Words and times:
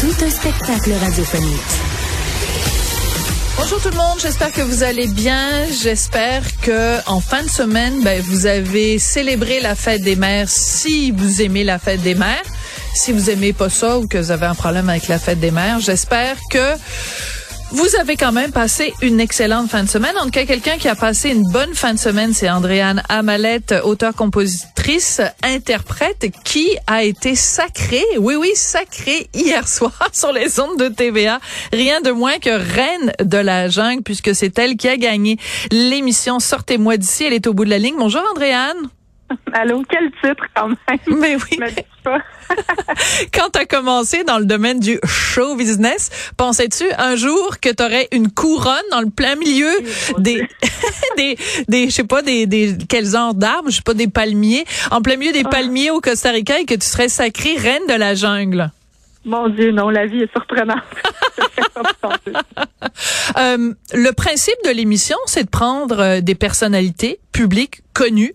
Tout 0.00 0.24
un 0.24 0.30
spectacle 0.30 0.92
radiophonique. 0.92 1.60
Bonjour 3.56 3.82
tout 3.82 3.90
le 3.90 3.96
monde, 3.96 4.20
j'espère 4.22 4.52
que 4.52 4.62
vous 4.62 4.84
allez 4.84 5.08
bien. 5.08 5.66
J'espère 5.82 6.42
que 6.60 7.04
en 7.10 7.18
fin 7.18 7.42
de 7.42 7.48
semaine, 7.48 8.04
ben, 8.04 8.22
vous 8.22 8.46
avez 8.46 9.00
célébré 9.00 9.58
la 9.58 9.74
fête 9.74 10.02
des 10.02 10.14
mères 10.14 10.48
si 10.48 11.10
vous 11.10 11.42
aimez 11.42 11.64
la 11.64 11.80
fête 11.80 12.00
des 12.02 12.14
mères. 12.14 12.44
Si 12.94 13.10
vous 13.12 13.28
aimez 13.28 13.52
pas 13.52 13.70
ça 13.70 13.98
ou 13.98 14.06
que 14.06 14.18
vous 14.18 14.30
avez 14.30 14.46
un 14.46 14.54
problème 14.54 14.88
avec 14.88 15.08
la 15.08 15.18
fête 15.18 15.40
des 15.40 15.50
mères, 15.50 15.80
j'espère 15.80 16.36
que 16.48 16.76
vous 17.72 17.96
avez 18.00 18.16
quand 18.16 18.32
même 18.32 18.52
passé 18.52 18.94
une 19.02 19.18
excellente 19.18 19.68
fin 19.68 19.82
de 19.82 19.88
semaine. 19.88 20.16
En 20.20 20.26
tout 20.26 20.30
cas, 20.30 20.46
quelqu'un 20.46 20.78
qui 20.78 20.88
a 20.88 20.94
passé 20.94 21.30
une 21.30 21.42
bonne 21.50 21.74
fin 21.74 21.92
de 21.92 21.98
semaine, 21.98 22.32
c'est 22.34 22.48
Andréane 22.48 23.02
Amalette, 23.08 23.74
interprète, 25.42 26.30
qui 26.44 26.76
a 26.86 27.02
été 27.02 27.34
sacrée, 27.34 28.04
oui, 28.18 28.36
oui, 28.36 28.52
sacrée 28.54 29.28
hier 29.34 29.68
soir 29.76 29.92
sur 30.12 30.32
les 30.32 30.60
ondes 30.60 30.78
de 30.78 30.88
TVA. 30.88 31.40
Rien 31.72 32.00
de 32.00 32.10
moins 32.10 32.38
que 32.38 32.50
reine 32.50 33.12
de 33.22 33.36
la 33.36 33.68
jungle, 33.68 34.02
puisque 34.02 34.34
c'est 34.34 34.58
elle 34.58 34.76
qui 34.76 34.88
a 34.88 34.96
gagné 34.96 35.36
l'émission 35.70 36.40
Sortez-moi 36.40 36.96
d'ici. 36.96 37.24
Elle 37.24 37.34
est 37.34 37.46
au 37.46 37.52
bout 37.52 37.66
de 37.66 37.70
la 37.70 37.78
ligne. 37.78 37.96
Bonjour, 37.98 38.22
Andréane. 38.32 38.88
Allô, 39.52 39.82
quel 39.88 40.10
titre 40.22 40.44
quand 40.54 40.68
même? 40.68 40.98
Mais 41.20 41.36
oui. 41.36 41.58
Pas. 42.02 42.18
Quand 43.34 43.50
tu 43.52 43.58
as 43.60 43.66
commencé 43.66 44.24
dans 44.24 44.38
le 44.38 44.44
domaine 44.46 44.80
du 44.80 44.98
show 45.04 45.54
business, 45.56 46.10
pensais-tu 46.36 46.84
un 46.96 47.16
jour 47.16 47.58
que 47.60 47.68
tu 47.68 47.82
aurais 47.82 48.08
une 48.12 48.30
couronne 48.30 48.74
dans 48.90 49.00
le 49.00 49.10
plein 49.10 49.34
milieu 49.36 49.70
des, 50.18 50.46
des, 51.16 51.36
des, 51.68 51.86
je 51.90 51.94
sais 51.94 52.04
pas, 52.04 52.22
des, 52.22 52.46
des, 52.46 52.76
quels 52.88 53.06
genres 53.06 53.34
d'arbres, 53.34 53.68
je 53.70 53.76
sais 53.76 53.82
pas, 53.82 53.94
des 53.94 54.08
palmiers, 54.08 54.64
en 54.90 55.02
plein 55.02 55.16
milieu 55.16 55.32
des 55.32 55.42
Ah. 55.44 55.50
palmiers 55.50 55.90
au 55.90 56.00
Costa 56.00 56.30
Rica 56.30 56.58
et 56.60 56.64
que 56.64 56.74
tu 56.74 56.86
serais 56.86 57.08
sacrée 57.08 57.56
reine 57.56 57.86
de 57.88 57.94
la 57.94 58.14
jungle? 58.14 58.70
Mon 59.24 59.48
Dieu, 59.48 59.72
non, 59.72 59.90
la 59.90 60.06
vie 60.06 60.22
est 60.22 60.32
surprenante. 60.32 60.78
Je 61.36 61.62
sais 61.62 61.68
pas 61.74 61.82
penser. 62.00 62.32
Euh, 63.38 63.74
le 63.94 64.10
principe 64.12 64.56
de 64.64 64.70
l'émission, 64.70 65.16
c'est 65.26 65.44
de 65.44 65.50
prendre 65.50 66.00
euh, 66.00 66.20
des 66.20 66.34
personnalités 66.34 67.20
publiques 67.32 67.82
connues, 67.94 68.32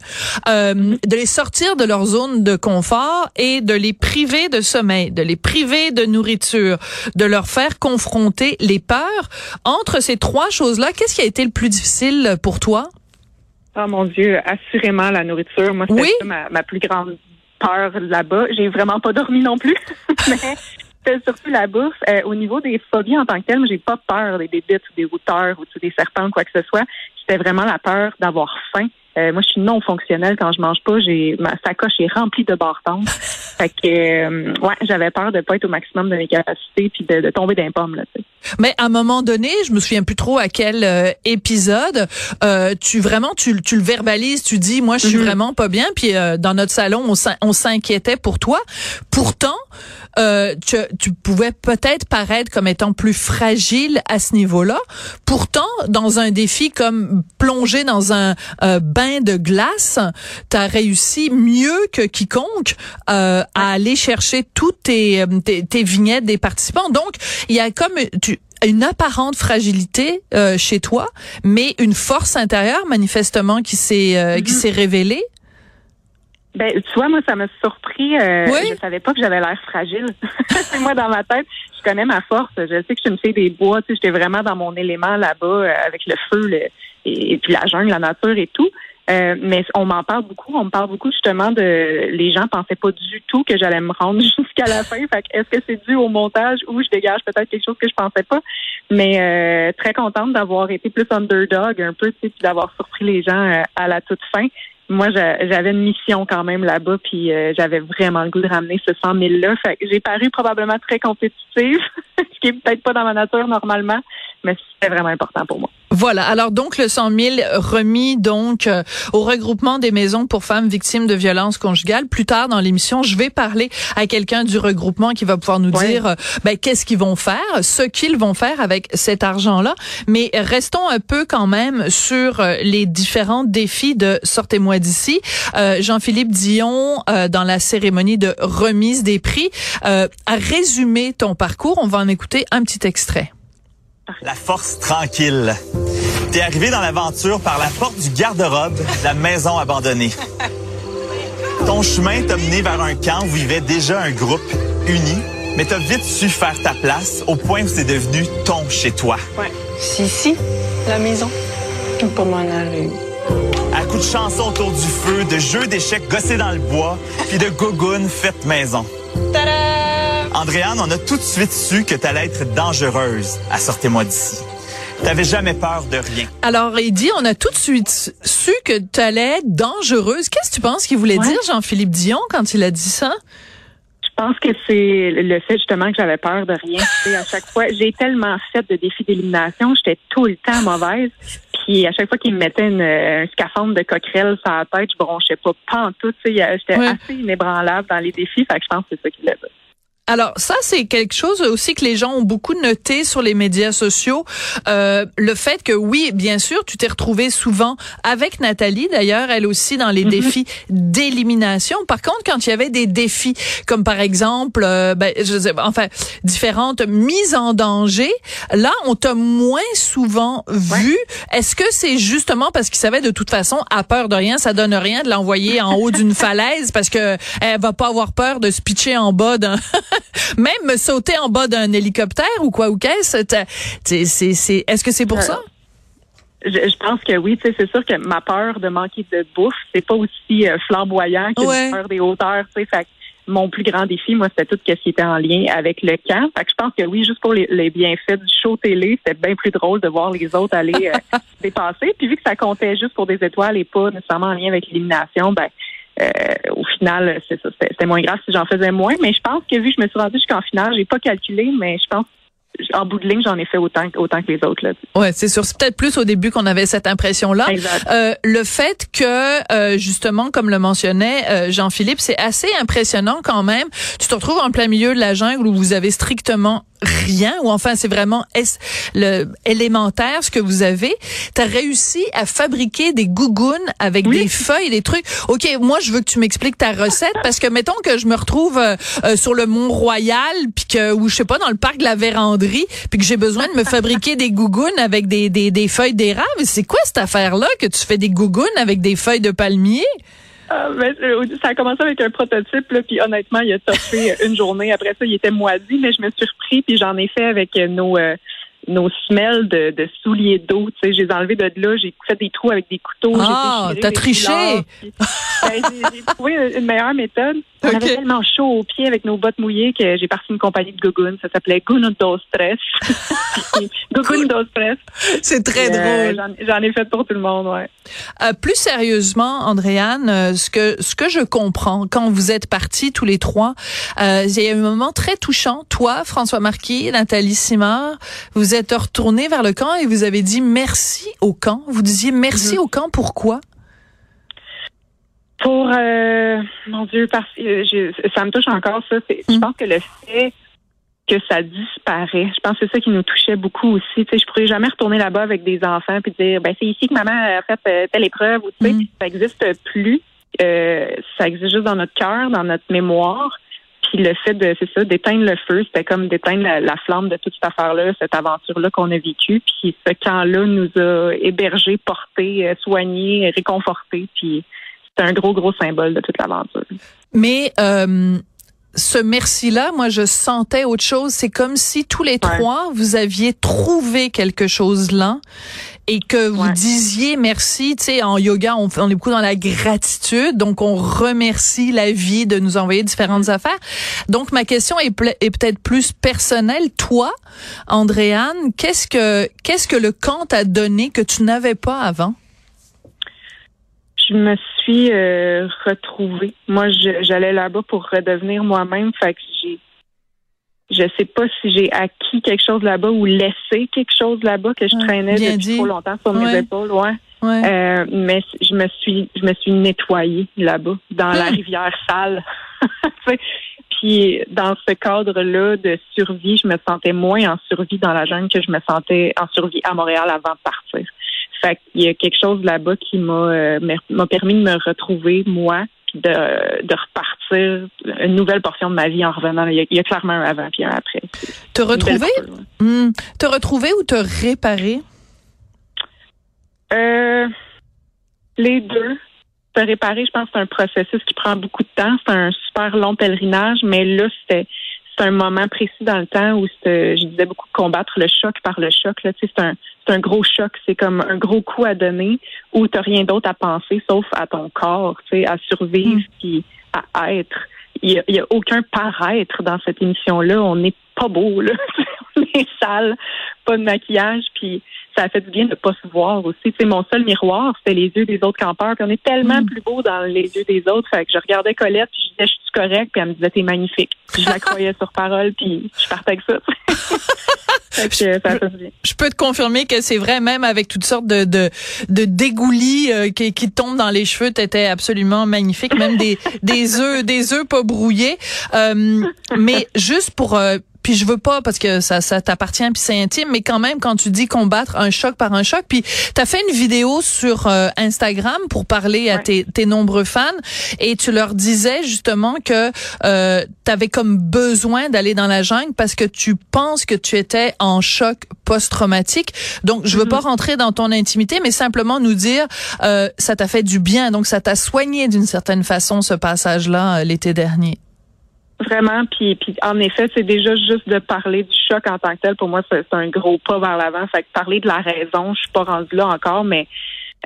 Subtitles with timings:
[0.48, 5.12] euh, de les sortir de leur zone de confort et de les priver de sommeil,
[5.12, 6.78] de les priver de nourriture,
[7.16, 9.30] de leur faire confronter les peurs.
[9.66, 12.90] Entre ces trois choses-là, qu'est-ce qui a été le plus difficile pour toi?
[13.76, 15.74] Oh mon Dieu, assurément la nourriture.
[15.74, 16.12] Moi, c'était Oui?
[16.24, 17.18] ma, ma plus grande
[17.60, 18.46] peur là-bas.
[18.56, 19.76] J'ai vraiment pas dormi non plus.
[20.30, 20.38] Mais
[21.24, 21.96] surtout la bourse.
[22.10, 24.94] Euh, au niveau des phobies en tant que telles, j'ai pas peur des bébites ou
[24.96, 26.84] des routeurs ou des serpents ou quoi que ce soit.
[27.20, 28.88] C'était vraiment la peur d'avoir faim.
[29.16, 31.00] Euh, moi, je suis non fonctionnelle quand je mange pas.
[31.00, 33.04] J'ai ma sacoche est remplie de bartons.
[33.58, 37.06] fait que euh, ouais, j'avais peur de pas être au maximum de mes capacités puis
[37.08, 38.04] de, de tomber d'un pomme là.
[38.60, 42.08] Mais à un moment donné, je me souviens plus trop à quel euh, épisode,
[42.44, 45.24] euh, tu vraiment tu, tu le verbalises, tu dis moi je suis Mhm.
[45.26, 47.04] vraiment pas bien, puis euh, dans notre salon
[47.42, 48.60] on s'inquiétait pour toi.
[49.12, 49.56] Pourtant,
[50.20, 54.80] euh, tu, tu pouvais peut-être paraître comme étant plus fragile à ce niveau-là.
[55.26, 60.00] Pourtant, dans un défi comme plonger dans un euh, bain de glace,
[60.50, 62.76] tu as réussi mieux que quiconque
[63.10, 66.90] euh, à aller chercher toutes tes, euh, tes, tes vignettes des participants.
[66.90, 67.16] Donc,
[67.50, 71.08] il y a comme tu, une apparente fragilité euh, chez toi,
[71.44, 74.58] mais une force intérieure manifestement qui s'est euh, qui Mhm.
[74.60, 75.24] s'est révélée.
[76.56, 78.18] Ben, tu vois, moi, ça m'a surpris.
[78.20, 78.70] Euh, Oui?
[78.72, 80.06] Je savais pas que j'avais l'air fragile.
[80.82, 81.48] moi, dans ma tête,
[81.78, 82.52] je connais ma force.
[82.58, 83.82] Je sais que je suis une fille des bois.
[83.82, 86.62] Tu sais, j'étais vraiment dans mon élément là-bas, euh, avec le feu, le,
[87.06, 88.70] et, et puis la jungle, la nature et tout.
[89.10, 90.56] Euh, mais on m'en parle beaucoup.
[90.56, 92.10] On me parle beaucoup justement de.
[92.12, 94.98] Les gens pensaient pas du tout que j'allais me rendre jusqu'à la fin.
[95.14, 97.90] Fait que est-ce que c'est dû au montage ou je dégage peut-être quelque chose que
[97.90, 98.40] je pensais pas?
[98.90, 103.06] Mais euh, très contente d'avoir été plus underdog un peu, tu sais, puis d'avoir surpris
[103.06, 104.48] les gens euh, à la toute fin
[104.90, 108.48] moi, j'a- j'avais une mission quand même là-bas, puis euh, j'avais vraiment le goût de
[108.48, 109.56] ramener ce 100 000-là.
[109.66, 111.80] Fait j'ai paru probablement très compétitive,
[112.18, 114.00] ce qui est peut-être pas dans ma nature normalement,
[114.44, 115.70] mais c'était vraiment important pour moi.
[115.94, 116.26] Voilà.
[116.28, 118.84] Alors donc le 100 000 remis donc euh,
[119.14, 122.08] au regroupement des maisons pour femmes victimes de violences conjugales.
[122.08, 125.72] Plus tard dans l'émission, je vais parler à quelqu'un du regroupement qui va pouvoir nous
[125.72, 129.76] dire euh, ben, qu'est-ce qu'ils vont faire, ce qu'ils vont faire avec cet argent-là.
[130.08, 135.22] Mais restons un peu quand même sur euh, les différents défis de Sortez-moi d'ici.
[135.56, 139.50] Euh, Jean-Philippe Dion, euh, dans la cérémonie de remise des prix,
[139.86, 141.78] euh, a résumé ton parcours.
[141.82, 143.32] On va en écouter un petit extrait.
[144.22, 145.56] La force tranquille.
[146.32, 150.12] T'es arrivé dans l'aventure par la porte du garde-robe de la maison abandonnée.
[151.66, 154.42] Ton chemin t'a mené vers un camp où vivait déjà un groupe
[154.88, 155.18] uni,
[155.56, 159.16] mais t'as vite su faire ta place au point où c'est devenu ton chez toi.
[159.80, 160.36] C'est ici,
[160.90, 161.30] la maison.
[162.00, 162.90] Je peux pas m'en aller.
[163.74, 166.98] À coups de chansons autour du feu, de jeux d'échecs gossés dans le bois,
[167.30, 168.86] puis de gougounes faites maison.
[170.36, 174.44] Andréane, on a tout de suite su que t'allais être dangereuse à Sortez-moi d'ici.
[175.04, 176.28] T'avais jamais peur de rien.
[176.42, 180.30] Alors, il dit, on a tout de suite su que tu allais être dangereuse.
[180.30, 181.28] Qu'est-ce que tu penses qu'il voulait Ouais.
[181.28, 183.14] dire, Jean-Philippe Dion, quand il a dit ça?
[184.04, 186.80] Je pense que c'est le fait justement que j'avais peur de rien.
[187.04, 190.62] Tu sais, à chaque fois, j'ai tellement fait de défis d'élimination, j'étais tout le temps
[190.62, 191.10] mauvaise.
[191.66, 194.90] Puis à chaque fois qu'il me mettait une- un scaphandre de coquerelle sur la tête,
[194.94, 196.16] je bronchais pas pantoute.
[196.24, 196.88] Tu sais, j'étais Ouais.
[196.88, 198.46] assez inébranlable dans les défis.
[198.50, 199.50] Fait que je pense que c'est ça qu'il voulait dire.
[200.06, 203.72] Alors ça, c'est quelque chose aussi que les gens ont beaucoup noté sur les médias
[203.72, 204.26] sociaux.
[204.68, 209.48] Euh, le fait que oui, bien sûr, tu t'es retrouvé souvent avec Nathalie, d'ailleurs, elle
[209.48, 210.12] aussi dans les mhm.
[210.12, 211.78] défis d'élimination.
[211.88, 213.34] Par contre, quand il y avait des défis,
[213.66, 215.88] comme par exemple, euh, ben, je sais, enfin,
[216.26, 218.12] différentes mises en danger,
[218.52, 220.98] là, on t'a moins souvent vu.
[221.32, 224.52] Est-ce que c'est justement parce qu'il savait de toute façon, à peur de rien, ça
[224.52, 228.42] donne rien de l'envoyer en haut d'une falaise parce que elle va pas avoir peur
[228.42, 229.56] de se pitcher en bas d'un
[230.38, 233.18] Même sauter en bas d'un hélicoptère ou quoi ou qu'est-ce,
[233.84, 235.40] c'est, est-ce que c'est pour ça?
[236.46, 239.96] Je, pense que oui, c'est sûr que ma peur de manquer de bouffe, c'est pas
[239.96, 242.86] aussi euh, flamboyant que la peur des hauteurs, tu sais.
[243.28, 246.30] mon plus grand défi, moi, c'était tout ce qui était en lien avec le camp.
[246.38, 249.36] Fait que je pense que oui, juste pour les, bienfaits du show télé, c'était bien
[249.36, 251.96] plus drôle de voir les autres aller euh, dépasser.
[251.98, 254.68] Puis vu que ça comptait juste pour des étoiles et pas nécessairement en lien avec
[254.68, 255.48] l'élimination, ben euh,
[256.52, 258.96] au final, c'est ça, c'était moins grave si j'en faisais moins.
[259.02, 261.52] Mais je pense que vu que je me suis rendue jusqu'en finale, j'ai pas calculé,
[261.58, 262.06] mais je pense
[262.74, 264.64] en bout de ligne, j'en ai fait autant, autant que les autres.
[264.64, 264.74] Là.
[264.96, 265.44] Ouais, c'est sûr.
[265.44, 267.48] C'est peut-être plus au début qu'on avait cette impression-là.
[267.90, 273.44] Euh, le fait que, euh, justement, comme le mentionnait euh, Jean-Philippe, c'est assez impressionnant quand
[273.44, 273.68] même.
[274.00, 277.50] Tu te retrouves en plein milieu de la jungle où vous avez strictement rien, ou
[277.50, 278.26] enfin c'est vraiment
[278.94, 280.96] le élémentaire ce que vous avez.
[281.36, 285.06] Tu as réussi à fabriquer des gougounes avec des feuilles, des trucs.
[285.28, 288.16] OK, moi je veux que tu m'expliques ta recette parce que mettons que je me
[288.16, 291.56] retrouve euh, euh, sur le Mont Royal puis que ou je sais pas dans le
[291.56, 295.30] parc de la Vérandrie puis que j'ai besoin de me fabriquer des gougounes avec des
[295.30, 298.82] des, des feuilles d'érable, c'est quoi cette affaire là que tu fais des gougounes avec
[298.82, 299.86] des feuilles de palmier?
[300.56, 304.14] Ah, ben, euh, ça a commencé avec un prototype, là, puis honnêtement, il a toffé
[304.24, 304.72] une journée.
[304.72, 307.56] Après ça, il était moisi, mais je me suis repris, puis j'en ai fait avec
[307.56, 308.16] nos euh,
[308.68, 310.70] nos semelles de, de souliers d'eau.
[310.72, 313.18] Tu sais, j'ai enlevé de là, j'ai fait des trous avec des couteaux.
[313.20, 314.32] Ah, t'as triché!
[315.44, 315.62] Ben,
[315.94, 317.36] j'ai trouvé une meilleure méthode.
[317.64, 320.72] On avait tellement chaud aux pieds avec nos bottes mouillées que j'ai parti une compagnie
[320.72, 321.18] de gogoon.
[321.22, 322.60] Ça s'appelait Guno dos Stress.
[323.94, 324.78] gogoon dos Stress.
[325.22, 326.36] C'est très euh, drôle.
[326.48, 327.70] J'en ai fait pour tout le monde, ouais.
[328.22, 332.92] Euh, plus sérieusement, Andréane, euh, ce que ce que je comprends quand vous êtes partis
[332.92, 333.56] tous les trois,
[334.00, 335.64] euh, il y a eu un moment très touchant.
[335.70, 337.98] Toi, François Marquis, Nathalie Simard,
[338.34, 341.62] vous êtes retournés vers le camp et vous avez dit merci au camp.
[341.68, 342.60] Vous disiez merci mm-hmm.
[342.60, 342.90] au camp.
[342.92, 343.42] Pourquoi?
[345.40, 348.98] Pour euh, mon Dieu, parce que ça me touche encore ça.
[349.10, 349.40] Je mm.
[349.40, 350.34] pense que le fait
[351.08, 352.32] que ça disparaît.
[352.34, 353.84] Je pense que c'est ça qui nous touchait beaucoup aussi.
[353.98, 356.88] Tu sais, je pourrais jamais retourner là-bas avec des enfants puis dire ben c'est ici
[356.88, 358.88] que maman a fait euh, telle épreuve ou tu sais, mm.
[359.02, 360.02] ça existe plus.
[360.42, 363.38] Euh, ça existe juste dans notre cœur, dans notre mémoire.
[363.94, 367.18] Puis le fait de c'est ça d'éteindre le feu, c'était comme d'éteindre la, flamme de
[367.18, 369.40] toute cette affaire-là, cette aventure-là qu'on a vécue.
[369.40, 374.08] Puis ce camp-là nous a hébergés, portés, euh, soignés, réconfortés.
[374.16, 374.44] Puis
[374.98, 376.64] c'est un gros, gros symbole de toute l'aventure.
[377.14, 378.18] Mais euh,
[378.74, 381.12] ce merci-là, moi, je sentais autre chose.
[381.12, 385.20] C'est comme si tous les trois, vous aviez trouvé quelque chose là
[385.88, 387.76] et que vous disiez merci.
[387.76, 391.92] Tu sais, en yoga, on, on, est beaucoup dans la gratitude, donc on remercie la
[391.92, 393.58] vie de nous envoyer différentes affaires.
[394.10, 396.72] Donc, ma question est, est peut-être plus personnelle.
[396.78, 397.12] Toi,
[397.68, 402.16] Andréane, qu'est-ce que qu'est-ce que le camp t'a donné que tu n'avais pas avant?
[404.08, 406.34] je me suis euh, retrouvée.
[406.48, 406.68] Moi,
[407.02, 408.92] j'allais là-bas pour redevenir moi-même.
[409.02, 409.60] Fait que j'ai,
[410.74, 414.68] je sais pas si j'ai acquis quelque chose là-bas ou laissé quelque chose là-bas que
[414.68, 416.72] je traînais depuis trop longtemps sur mes épaules.
[416.72, 416.92] Ouais.
[417.24, 421.36] Euh, mais je me suis, je me suis nettoyée là-bas dans la hum.
[421.36, 422.24] rivière sale.
[423.70, 428.30] Puis dans ce cadre-là de survie, je me sentais moins en survie dans la jungle
[428.30, 430.88] que je me sentais en survie à Montréal avant de partir.
[431.42, 435.24] Fait qu'il y a quelque chose là-bas qui m'a euh, m'a permis de me retrouver
[435.26, 437.68] moi de, de repartir
[438.00, 439.46] une nouvelle portion de ma vie en revenant.
[439.48, 441.02] Il y a, clairement un avant puis un après.
[441.54, 442.12] Te retrouver,
[442.60, 442.92] hmm.
[443.20, 444.80] te retrouver ou te réparer?
[446.72, 447.28] Euh,
[448.38, 448.98] les deux.
[449.54, 451.96] Te réparer, je pense que c'est un processus qui prend beaucoup de temps.
[452.06, 454.48] C'est un super long pèlerinage, mais là, c'était
[454.98, 458.60] c'est un moment précis dans le temps où je disais beaucoup combattre le choc par
[458.60, 459.02] le choc.
[459.04, 459.54] Là, c'est un
[459.86, 462.20] c'est un gros choc, c'est comme un gros coup à donner
[462.54, 466.20] où tu rien d'autre à penser sauf à ton corps, à survivre mm.
[466.20, 466.44] puis
[466.94, 467.38] à être.
[467.82, 470.42] Il n'y a, a, aucun paraître dans cette émission-là.
[470.42, 471.54] On n'est pas beau, là.
[472.62, 472.96] salles,
[473.46, 474.62] pas de maquillage, puis
[474.96, 476.54] ça a fait du bien de ne pas se voir aussi.
[476.60, 478.76] Sais, mon seul miroir, c'était les yeux des autres campeurs.
[478.76, 479.46] Puis on est tellement Mm.
[479.48, 480.88] plus beau dans les yeux des autres.
[480.94, 483.30] Fait que je regardais Colette, puis je disais, je suis correcte, puis elle me disait,
[483.32, 483.92] t'es magnifique.
[484.14, 486.38] Puis je la croyais sur parole, puis je partais avec ça.
[487.72, 488.70] fait que ça a fait du bien.
[488.86, 491.50] Je peux te confirmer que c'est vrai, même avec toutes sortes de de,
[491.90, 496.80] de dégoulis euh, qui, qui tombent dans les cheveux, t'étais absolument magnifique, même des des
[496.80, 498.18] œufs des œufs pas brouillés.
[498.54, 499.02] Euh,
[499.38, 503.02] mais juste pour euh, puis je veux pas parce que ça ça t'appartient puis c'est
[503.02, 506.26] intime mais quand même quand tu dis combattre un choc par un choc puis t'as
[506.26, 510.22] fait une vidéo sur euh, Instagram pour parler à tes, tes nombreux fans
[510.80, 512.72] et tu leur disais justement que
[513.06, 517.56] euh, t'avais comme besoin d'aller dans la jungle parce que tu penses que tu étais
[517.60, 519.34] en choc post-traumatique.
[519.64, 522.46] Donc je veux pas rentrer dans ton intimité mais simplement nous dire
[522.84, 524.12] euh, ça t'a fait du bien.
[524.12, 527.80] Donc ça t'a soigné d'une certaine façon ce passage là l'été dernier
[528.60, 532.22] Vraiment, puis, puis en effet, c'est déjà juste de parler du choc en tant que
[532.22, 532.36] tel.
[532.36, 534.06] Pour moi, c'est un gros pas vers l'avant.
[534.08, 536.68] Fait que parler de la raison, je suis pas rendue là encore, mais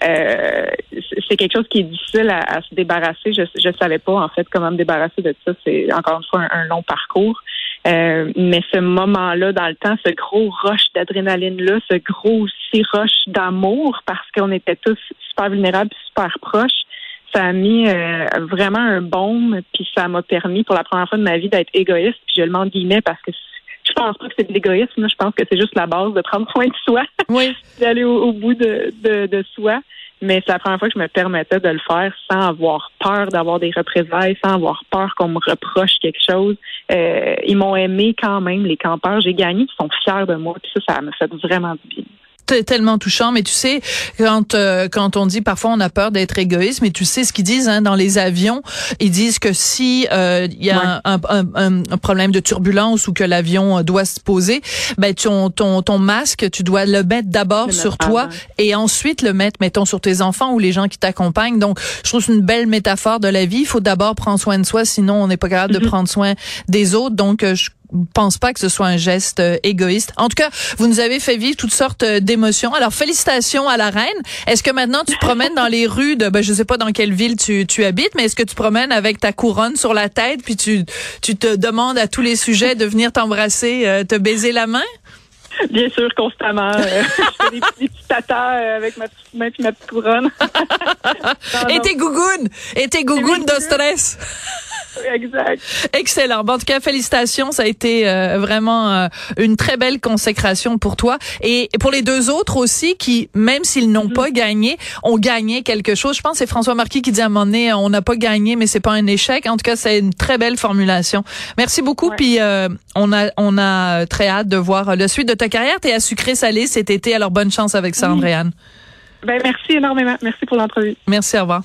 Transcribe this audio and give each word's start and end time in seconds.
euh, 0.04 0.68
c'est- 0.92 1.36
quelque 1.36 1.56
chose 1.56 1.68
qui 1.70 1.80
est 1.80 1.84
difficile 1.84 2.30
à, 2.30 2.40
à 2.40 2.62
se 2.62 2.74
débarrasser. 2.74 3.34
Je 3.34 3.44
je 3.56 3.70
savais 3.80 4.00
pas 4.00 4.14
en 4.14 4.30
fait 4.30 4.48
comment 4.50 4.72
me 4.72 4.78
débarrasser 4.78 5.22
de 5.22 5.36
ça. 5.46 5.54
C'est 5.64 5.92
encore 5.94 6.18
une 6.18 6.24
fois 6.30 6.42
un, 6.52 6.62
un 6.62 6.66
long 6.66 6.82
parcours. 6.84 7.42
Euh, 7.88 8.32
mais 8.36 8.62
ce 8.74 8.80
moment-là, 8.80 9.54
dans 9.54 9.68
le 9.68 9.76
temps, 9.76 9.96
ce 10.06 10.12
gros 10.14 10.50
rush 10.64 10.92
d'adrénaline-là, 10.96 11.80
ce 11.90 11.98
gros 11.98 12.42
aussi 12.46 12.84
rush 12.92 13.28
d'amour, 13.28 14.02
parce 14.06 14.26
qu'on 14.36 14.52
était 14.52 14.76
tous 14.76 14.98
super 15.30 15.50
vulnérables, 15.50 15.92
super 16.08 16.38
proches, 16.42 16.84
ça 17.34 17.44
a 17.44 17.54
mis 17.54 17.88
euh, 17.88 18.26
vraiment 18.50 18.80
un 18.80 19.02
baume, 19.02 19.62
puis 19.74 19.88
ça 19.96 20.08
m'a 20.08 20.22
permis 20.22 20.64
pour 20.64 20.76
la 20.76 20.84
première 20.84 21.08
fois 21.10 21.18
de 21.18 21.24
ma 21.24 21.38
vie 21.38 21.50
d'être 21.50 21.70
égoïste. 21.74 22.20
Puis 22.26 22.36
je 22.38 22.42
le 22.44 22.52
mets 22.52 22.58
en 22.58 22.66
guillemets 22.68 23.02
parce 23.02 23.22
que 23.22 23.32
je 23.88 23.94
pense 23.94 24.18
pas 24.18 24.28
que 24.28 24.34
c'est 24.38 24.48
de 24.48 24.54
l'égoïsme, 24.54 25.02
là. 25.02 25.08
je 25.08 25.16
pense 25.16 25.34
que 25.34 25.44
c'est 25.50 25.58
juste 25.58 25.76
la 25.76 25.88
base 25.88 26.14
de 26.14 26.22
prendre 26.22 26.50
soin 26.52 26.66
de 26.66 26.74
soi, 26.86 27.04
oui 27.30 27.56
d'aller 27.80 28.04
au, 28.04 28.24
au 28.24 28.34
bout 28.34 28.54
de, 28.54 28.94
de, 29.02 29.28
de 29.28 29.44
soi. 29.54 29.82
Mais 30.22 30.42
c'est 30.46 30.52
la 30.52 30.60
première 30.60 30.80
fois 30.80 30.88
que 30.88 30.96
je 30.96 31.00
me 31.00 31.08
permettais 31.08 31.60
de 31.60 31.70
le 31.70 31.80
faire 31.88 32.12
sans 32.30 32.42
avoir 32.48 32.92
peur 33.00 33.28
d'avoir 33.28 33.60
des 33.60 33.72
représailles, 33.76 34.36
sans 34.44 34.56
avoir 34.56 34.84
peur 34.90 35.14
qu'on 35.16 35.28
me 35.28 35.40
reproche 35.46 36.00
quelque 36.02 36.20
chose. 36.28 36.56
Euh, 36.92 37.36
ils 37.46 37.56
m'ont 37.56 37.76
aimé 37.76 38.16
quand 38.20 38.42
même, 38.42 38.66
les 38.66 38.78
campeurs. 38.78 39.22
J'ai 39.22 39.36
gagné, 39.36 39.68
ils 39.70 39.76
sont 39.80 39.90
fiers 40.04 40.26
de 40.26 40.36
moi. 40.36 40.56
Puis 40.62 40.72
ça, 40.74 40.96
ça 40.96 41.02
me 41.02 41.12
fait 41.12 41.32
vraiment 41.44 41.76
du 41.86 41.98
bien. 41.98 42.06
Tellement 42.66 42.98
touchant, 42.98 43.34
mais 43.34 43.44
tu 43.44 43.52
sais, 43.52 43.82
quand 44.18 44.56
euh, 44.56 44.88
quand 44.90 45.18
on 45.18 45.26
dit 45.26 45.42
parfois 45.42 45.72
on 45.72 45.80
a 45.82 45.90
peur 45.90 46.12
d'être 46.12 46.38
égoïste, 46.38 46.82
mais 46.82 46.92
tu 46.92 47.04
sais 47.04 47.26
ce 47.26 47.34
qu'ils 47.34 47.44
disent 47.44 47.68
hein, 47.68 47.82
dans 47.82 47.96
les 47.96 48.18
avions, 48.18 48.62
ils 49.02 49.12
disent 49.12 49.38
que 49.38 49.52
si 49.52 50.08
euh, 50.14 50.48
il 50.50 50.64
y 50.66 50.72
a 50.72 50.78
Ouais. 50.78 50.84
un, 51.04 51.20
un, 51.30 51.46
un- 51.56 51.84
un 51.92 51.98
problème 51.98 52.32
de 52.32 52.40
turbulence 52.40 53.08
ou 53.10 53.14
que 53.14 53.26
l'avion 53.26 53.80
euh, 53.80 53.84
doit 53.84 54.06
se 54.06 54.20
poser, 54.22 54.62
ben 54.98 55.14
ton 55.14 55.50
ton 55.50 55.82
ton 55.82 55.98
masque, 56.00 56.50
tu 56.52 56.64
dois 56.64 56.86
le 56.86 57.04
mettre 57.04 57.28
d'abord 57.30 57.74
sur 57.74 57.92
mettre 57.92 58.08
toi 58.08 58.30
et 58.58 58.76
ensuite 58.76 59.22
le 59.24 59.34
mettre, 59.34 59.58
mettons, 59.60 59.84
sur 59.86 60.00
tes 60.00 60.22
enfants 60.22 60.54
ou 60.54 60.60
les 60.60 60.72
gens 60.72 60.88
qui 60.88 60.98
t'accompagnent. 60.98 61.60
Donc, 61.60 61.80
je 62.04 62.10
trouve 62.10 62.22
que 62.22 62.28
c'est 62.28 62.34
une 62.34 62.42
belle 62.46 62.68
métaphore 62.68 63.20
de 63.20 63.28
la 63.28 63.46
vie. 63.46 63.60
Il 63.60 63.66
faut 63.66 63.82
d'abord 63.82 64.16
prendre 64.16 64.40
soin 64.40 64.58
de 64.58 64.66
soi, 64.66 64.86
sinon 64.86 65.16
on 65.24 65.28
n'est 65.28 65.38
pas 65.38 65.50
capable 65.50 65.74
de 65.74 65.80
prendre 65.86 66.08
soin 66.08 66.34
des 66.70 66.96
autres. 66.96 67.16
Donc, 67.16 67.44
euh, 67.44 67.56
je 67.56 67.70
pense 68.14 68.38
pas 68.38 68.54
que 68.54 68.60
ce 68.60 68.70
soit 68.70 68.88
un 68.88 68.98
geste 68.98 69.40
euh, 69.40 69.58
égoïste. 69.64 70.14
En 70.18 70.28
tout 70.30 70.36
cas, 70.36 70.50
vous 70.78 70.88
nous 70.88 71.00
avez 71.00 71.20
fait 71.20 71.38
vivre 71.38 71.56
toutes 71.58 71.74
sortes 71.74 72.04
euh, 72.04 72.20
d'émotions. 72.20 72.74
Alors, 72.74 72.94
félicitations 72.94 73.68
à 73.70 73.78
la 73.78 73.90
reine. 73.90 74.18
Est-ce 74.48 74.64
que 74.64 74.72
maintenant 74.72 75.04
tu 75.08 75.14
te 75.14 75.20
promènes 75.20 75.56
dans 75.56 75.68
les 75.68 75.88
rues 75.88 76.16
de, 76.16 76.30
ben, 76.30 76.44
je 76.44 76.54
sais 76.54 76.66
pas 76.66 76.78
dans 76.78 76.92
quelle 76.92 77.14
ville 77.14 77.36
tu, 77.36 77.66
tu 77.66 77.84
habites, 77.86 78.14
mais 78.16 78.26
est-ce 78.26 78.36
que 78.36 78.44
tu 78.44 78.50
te 78.50 78.56
promènes 78.56 78.92
avec 78.92 79.20
ta 79.20 79.32
couronne 79.34 79.76
sur 79.76 79.94
la 79.94 80.10
tête 80.10 80.42
puis 80.44 80.56
tu, 80.56 80.84
tu 81.22 81.36
te 81.36 81.56
demandes 81.56 81.98
à 81.98 82.08
tous 82.08 82.22
les 82.22 82.36
sujets 82.36 82.76
de 82.76 82.86
venir 82.86 83.12
t'embrasser, 83.12 83.84
euh, 83.86 84.04
te 84.04 84.16
baiser 84.16 84.52
la 84.52 84.68
main? 84.68 84.84
Bien 85.72 85.90
sûr, 85.90 86.08
constamment. 86.16 86.72
euh, 86.76 87.04
je 87.18 87.46
fais 87.46 87.52
des 87.52 87.60
petits, 87.62 87.90
tatas 88.08 88.60
euh, 88.60 88.78
avec 88.78 88.96
ma 88.98 89.08
petite 89.08 89.34
main 89.34 89.50
puis 89.50 89.64
ma 89.64 89.72
petite 89.72 89.90
couronne. 89.90 90.30
Non, 91.64 91.70
Et 91.70 91.80
tes 91.80 91.96
gougounes! 91.96 92.48
Et 92.76 92.88
tes 92.90 93.04
gougounes 93.04 93.46
de 93.46 93.60
stress! 93.62 94.18
Exact. 95.14 95.62
Excellent. 95.94 96.44
Bon, 96.44 96.54
en 96.54 96.58
tout 96.58 96.66
cas, 96.66 96.80
félicitations. 96.80 97.52
Ça 97.52 97.64
a 97.64 97.66
été 97.66 98.08
euh, 98.08 98.38
vraiment 98.40 98.92
euh, 98.92 99.08
une 99.38 99.56
très 99.56 99.78
belle 99.78 100.00
consécration 100.00 100.78
pour 100.78 100.96
toi. 100.96 101.18
Et 101.42 101.70
pour 101.80 101.92
les 101.92 102.02
deux 102.02 102.30
autres 102.30 102.58
aussi, 102.58 102.96
qui, 102.96 103.30
même 103.34 103.64
s'ils 103.64 103.92
n'ont 103.92 104.10
pas 104.10 104.32
gagné, 104.32 104.78
ont 105.04 105.18
gagné 105.18 105.64
quelque 105.64 105.96
chose. 105.96 106.16
Je 106.18 106.22
pense 106.22 106.34
que 106.34 106.38
c'est 106.40 106.48
François 106.48 106.76
Marquis 106.76 107.02
qui 107.02 107.12
dit 107.12 107.22
à 107.22 107.26
un 107.26 107.30
moment 107.30 107.46
donné, 107.46 107.74
on 107.74 107.90
n'a 107.90 108.02
pas 108.02 108.16
gagné, 108.16 108.56
mais 108.56 108.68
c'est 108.68 108.80
pas 108.80 108.94
un 108.94 109.08
échec. 109.08 109.46
En 109.48 109.58
tout 109.58 109.64
cas, 109.64 109.76
c'est 109.76 110.00
une 110.00 110.14
très 110.14 110.38
belle 110.38 110.58
formulation. 110.58 111.24
Merci 111.58 111.82
beaucoup. 111.82 112.10
Ouais. 112.10 112.16
Puis 112.16 112.40
euh, 112.40 112.70
on 112.96 113.14
a 113.14 113.30
on 113.38 113.58
a 113.58 114.06
très 114.06 114.28
hâte 114.28 114.48
de 114.48 114.58
voir 114.58 114.96
le 114.96 115.08
suite 115.08 115.28
de 115.28 115.34
ta 115.34 115.50
carrière. 115.50 115.80
T'es 115.80 115.94
à 115.94 116.00
sucré 116.00 116.36
salé 116.36 116.68
cet 116.68 116.90
été. 116.90 117.16
Alors 117.16 117.32
bonne 117.32 117.52
chance 117.52 117.76
avec 117.76 117.96
ça, 117.96 118.08
Oui. 118.08 118.14
Andréane. 118.14 118.52
Ben 119.26 119.40
merci 119.44 119.74
énormément. 119.74 120.16
Merci 120.22 120.46
pour 120.46 120.58
l'entrevue. 120.58 120.96
Merci. 121.08 121.38
Au 121.38 121.42
revoir. 121.42 121.64